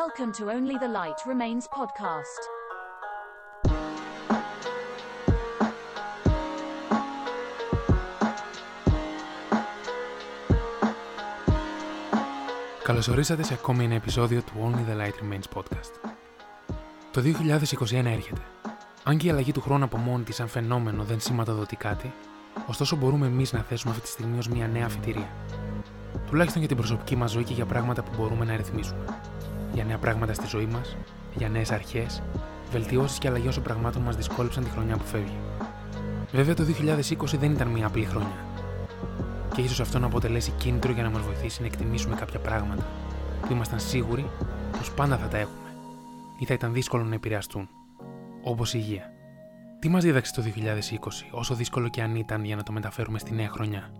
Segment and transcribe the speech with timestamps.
[0.00, 2.42] Welcome to Only the Light Remains podcast.
[12.82, 16.10] Καλώς ορίσατε σε ακόμη ένα επεισόδιο του Only the Light Remains podcast.
[17.10, 18.40] Το 2021 έρχεται.
[19.04, 22.12] Αν και η αλλαγή του χρόνου από μόνη της σαν φαινόμενο δεν σηματοδοτεί κάτι,
[22.66, 25.30] ωστόσο μπορούμε εμείς να θέσουμε αυτή τη στιγμή ως μια νέα αφιτηρία.
[26.26, 29.04] Τουλάχιστον για την προσωπική μας ζωή και για πράγματα που μπορούμε να ρυθμίσουμε.
[29.74, 30.96] Για νέα πράγματα στη ζωή μας,
[31.34, 32.22] για νέες αρχές,
[32.70, 35.36] βελτιώσεις και αλλαγές όσων πραγμάτων μας δυσκόλεψαν τη χρονιά που φεύγει.
[36.32, 38.44] Βέβαια το 2020 δεν ήταν μια απλή χρονιά.
[39.54, 42.86] Και ίσως αυτό να αποτελέσει κίνητρο για να μας βοηθήσει να εκτιμήσουμε κάποια πράγματα
[43.40, 44.30] που ήμασταν σίγουροι
[44.78, 45.74] πως πάντα θα τα έχουμε
[46.38, 47.68] ή θα ήταν δύσκολο να επηρεαστούν,
[48.42, 49.10] όπως η υγεία.
[49.78, 50.48] Τι μας δίδαξε το 2020,
[51.30, 53.90] όσο δύσκολο και αν ήταν για να το μεταφέρουμε στη νέα χρονιά;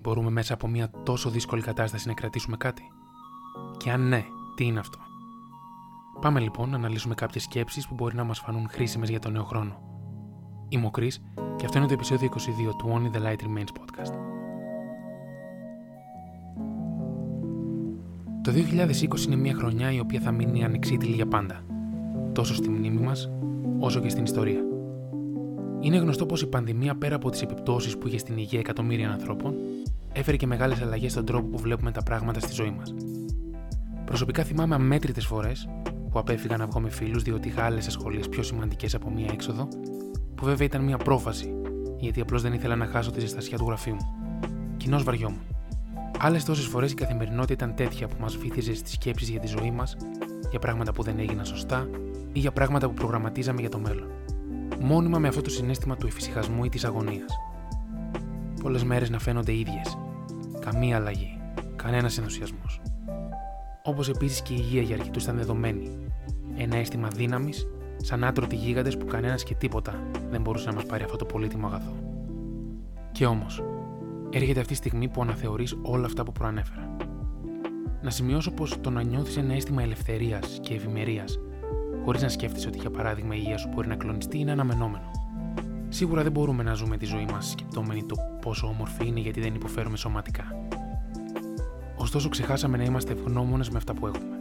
[0.00, 2.82] Μπορούμε μέσα από μια τόσο δύσκολη κατάσταση να κρατήσουμε κάτι;
[3.76, 4.98] Και αν ναι, τι είναι αυτό;
[6.20, 9.44] Πάμε λοιπόν να αναλύσουμε κάποιες σκέψεις που μπορεί να μας φανούν χρήσιμες για τον νέο
[9.44, 9.78] χρόνο.
[10.68, 11.10] Είμαι ο Κρι
[11.56, 12.36] και αυτό είναι το επεισόδιο 22
[12.78, 14.14] του Only the Light Remains podcast.
[18.42, 21.64] Το 2020 είναι μια χρονιά η οποία θα μείνει ανεξίτηλη για πάντα,
[22.32, 23.30] τόσο στη μνήμη μας,
[23.78, 24.60] όσο και στην ιστορία.
[25.80, 29.54] Είναι γνωστό πως η πανδημία, πέρα από τις επιπτώσεις που είχε στην υγεία εκατομμύρια ανθρώπων,
[30.12, 32.94] έφερε και μεγάλες αλλαγές στον τρόπο που βλέπουμε τα πράγματα στη ζωή μας.
[34.04, 35.68] Προσωπικά θυμάμαι αμέτρητες φορές
[36.10, 39.68] που απέφυγα να βγω με φίλους διότι είχα άλλες ασχολίες πιο σημαντικές από μία έξοδο,
[40.34, 41.54] που βέβαια ήταν μία πρόφαση,
[41.98, 44.14] γιατί απλώς δεν ήθελα να χάσω τη ζεστασιά του γραφείου μου.
[44.76, 45.40] Κοινώ βαριόμουν.
[46.18, 49.70] Άλλες τόσες φορές η καθημερινότητα ήταν τέτοια που μας βύθιζε στις σκέψεις για τη ζωή
[49.70, 49.96] μας,
[50.50, 51.88] για πράγματα που δεν έγιναν σωστά
[52.32, 54.08] ή για πράγματα που προγραμματίζαμε για το μέλλον.
[54.80, 57.32] Μόνιμα με αυτό το συνέστημα του εφησυχασμού ή της αγωνίας.
[58.62, 59.98] Πολλές μέρες να φαίνονται ίδιες.
[60.60, 61.40] Καμία αλλαγή.
[61.76, 62.80] Κανένας ενθουσιασμός.
[63.86, 65.90] Όπως επίσης και η υγεία για αρκετού ήταν δεδομένη.
[66.56, 71.04] Ένα αίσθημα δύναμης, σαν άτρωτοι γίγαντες που κανένας και τίποτα δεν μπορούσε να μας πάρει
[71.04, 71.92] αυτό το πολύτιμο αγαθό.
[73.12, 73.62] Και όμως,
[74.30, 76.96] έρχεται αυτή η στιγμή που αναθεωρείς όλα αυτά που προανέφερα.
[78.02, 81.38] Να σημειώσω πως το να νιώθεις ένα αίσθημα ελευθερίας και ευημερίας,
[82.04, 85.10] χωρίς να σκέφτεσαι ότι για παράδειγμα η υγεία σου μπορεί να κλονιστεί, είναι αναμενόμενο.
[85.88, 89.54] Σίγουρα δεν μπορούμε να ζούμε τη ζωή μας σκεπτόμενοι το πόσο όμορφη είναι γιατί δεν
[89.54, 90.63] υποφέρουμε σωματικά.
[91.96, 94.38] Ωστόσο, ξεχάσαμε να είμαστε ευγνώμονες με αυτά που έχουμε.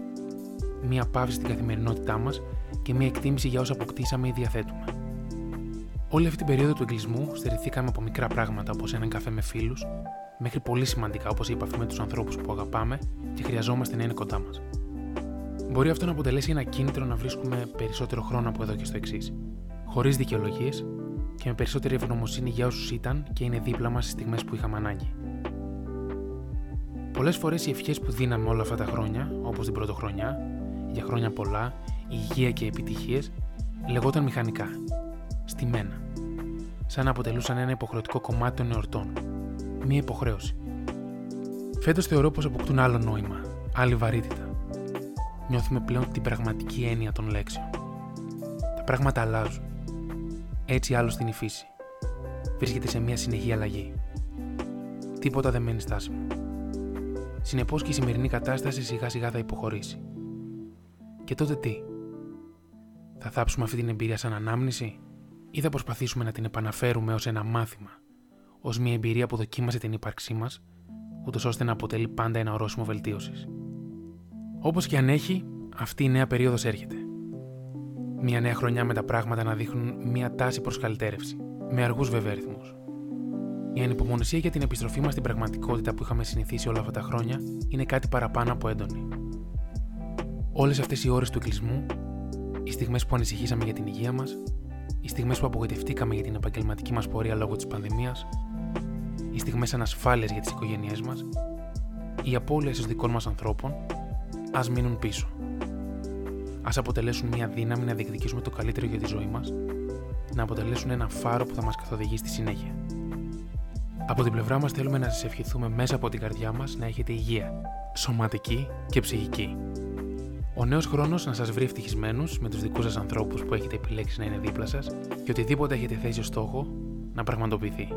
[0.88, 2.42] Μία παύση στην καθημερινότητά μας
[2.82, 4.84] και μία εκτίμηση για όσα αποκτήσαμε ή διαθέτουμε.
[6.10, 9.86] Όλη αυτή την περίοδο του εγκλισμού στερηθήκαμε από μικρά πράγματα όπως έναν καφέ με φίλους,
[10.40, 13.00] μέχρι πολύ σημαντικά όπως η επαφή με τους ανθρώπους που αγαπάμε
[13.34, 14.62] και χρειαζόμαστε να είναι κοντά μας.
[15.72, 19.34] Μπορεί αυτό να αποτελέσει ένα κίνητρο να βρίσκουμε περισσότερο χρόνο από εδώ και στο εξής.
[19.86, 20.86] Χωρίς δικαιολογίες
[21.36, 24.78] και με περισσότερη ευγνωμοσύνη για όσους ήταν και είναι δίπλα μας στις στιγμές που είχαμε
[24.78, 25.14] ανάγκη.
[27.14, 30.38] Πολλές φορές οι ευχές που δίναμε όλα αυτά τα χρόνια, όπως την πρωτοχρονιά,
[30.92, 31.74] για χρόνια πολλά,
[32.10, 33.32] υγεία και επιτυχίες,
[33.90, 34.68] λεγόταν μηχανικά.
[35.46, 36.02] Στημένα.
[36.86, 39.08] Σαν να αποτελούσαν ένα υποχρεωτικό κομμάτι των εορτών.
[39.86, 40.56] Μία υποχρέωση.
[41.80, 43.42] Φέτος θεωρώ πως αποκτούν άλλο νόημα,
[43.76, 44.50] άλλη βαρύτητα.
[45.50, 47.70] Νιώθουμε πλέον την πραγματική έννοια των λέξεων.
[48.76, 49.64] Τα πράγματα αλλάζουν.
[50.66, 51.66] Έτσι άλλο στην η φύση.
[52.58, 53.94] Βρίσκεται σε μια συνεχή αλλαγή.
[55.20, 56.33] Τίποτα δεν μένει στάσιμο.
[57.46, 60.02] Συνεπώς και η σημερινή κατάσταση σιγά σιγά θα υποχωρήσει.
[61.24, 61.76] Και τότε τι;
[63.18, 65.00] Θα θάψουμε αυτή την εμπειρία σαν ανάμνηση;
[65.52, 67.90] Ή θα προσπαθήσουμε να την επαναφέρουμε ως ένα μάθημα,
[68.62, 70.64] ως μια εμπειρία που δοκίμασε την ύπαρξή μας,
[71.26, 73.48] ούτως ώστε να αποτελεί πάντα ένα ορόσημο βελτίωσης;
[74.60, 75.46] Όπως και αν έχει,
[75.78, 76.96] αυτή η νέα περίοδος έρχεται.
[78.22, 81.38] Μια νέα χρονιά με τα πράγματα να δείχνουν μια τάση προς καλυτέρευση,
[81.70, 82.76] με αργούς βέβαια ρυθμούς.
[83.74, 87.40] Η ανυπομονησία για την επιστροφή μας στην πραγματικότητα που είχαμε συνηθίσει όλα αυτά τα χρόνια
[87.68, 89.08] είναι κάτι παραπάνω από έντονη.
[90.52, 91.86] Όλες αυτές οι ώρες του κλεισμού,
[92.64, 94.38] οι στιγμές που ανησυχήσαμε για την υγεία μας,
[95.02, 98.26] οι στιγμές που απογοητευτήκαμε για την επαγγελματική μας πορεία λόγω της πανδημίας,
[99.32, 101.26] οι στιγμές ανασφάλειας για τις οικογένειές μας,
[102.24, 103.74] οι απώλειε των δικών μας ανθρώπων,
[104.54, 105.28] ας μείνουν πίσω.
[106.62, 109.54] Α αποτελέσουν μια δύναμη να διεκδικήσουμε το καλύτερο για τη ζωή μας,
[110.36, 112.76] να αποτελέσουν ένα φάρο που θα μας καθοδηγεί στη συνέχεια.
[114.08, 117.12] Από την πλευρά μας θέλουμε να σας ευχηθούμε μέσα από την καρδιά μας να έχετε
[117.12, 117.54] υγεία,
[117.96, 119.58] σωματική και ψυχική.
[120.56, 124.20] Ο νέος χρόνος να σας βρει ευτυχισμένους με τους δικούς σας ανθρώπους που έχετε επιλέξει
[124.20, 124.88] να είναι δίπλα σας
[125.24, 126.68] και οτιδήποτε έχετε θέσει ως στόχο
[127.14, 127.88] να πραγματοποιηθεί.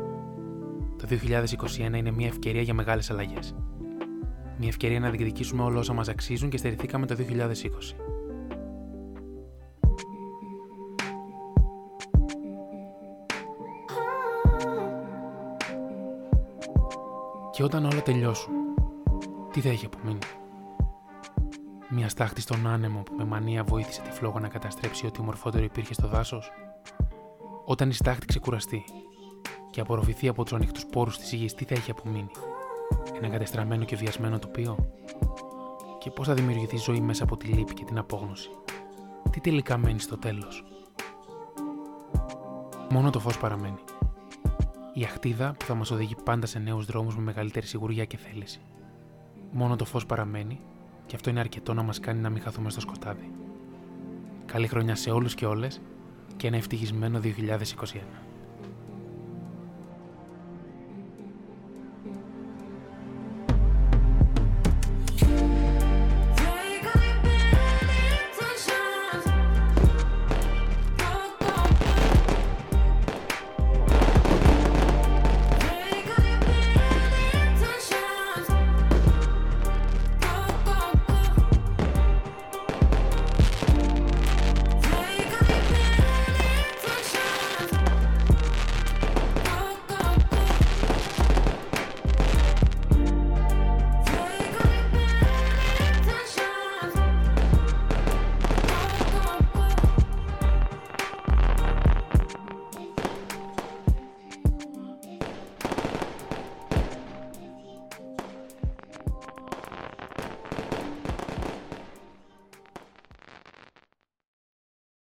[0.97, 3.55] Το 2021 είναι μια ευκαιρία για μεγάλες αλλαγές.
[4.57, 7.95] Μια ευκαιρία να διεκδικήσουμε όλα όσα μας αξίζουν και στερηθήκαμε το 2020.
[17.57, 18.53] Και όταν όλα τελειώσουν,
[19.51, 20.19] τι θα έχει απομείνει.
[21.89, 25.93] Μια στάχτη στον άνεμο που με μανία βοήθησε τη φλόγα να καταστρέψει ό,τι ομορφότερο υπήρχε
[25.93, 26.51] στο δάσος;
[27.65, 28.83] Όταν η στάχτη ξεκουραστεί
[29.69, 32.31] και απορροφηθεί από τους ανοιχτούς πόρους της γης, τι θα έχει απομείνει.
[33.17, 34.77] Ένα κατεστραμμένο και βιασμένο τοπίο;
[35.99, 38.49] Και πώς θα δημιουργηθεί ζωή μέσα από τη λύπη και την απόγνωση;
[39.29, 40.63] Τι τελικά μένει στο τέλος;
[42.89, 43.79] Μόνο το φως παραμένει.
[44.97, 48.59] Η αχτίδα που θα μας οδηγεί πάντα σε νέους δρόμους με μεγαλύτερη σιγουριά και θέληση.
[49.51, 50.59] Μόνο το φως παραμένει
[51.05, 53.31] και αυτό είναι αρκετό να μας κάνει να μην χαθούμε στο σκοτάδι.
[54.45, 55.81] Καλή χρονιά σε όλους και όλες
[56.35, 57.27] και ένα ευτυχισμένο 2021.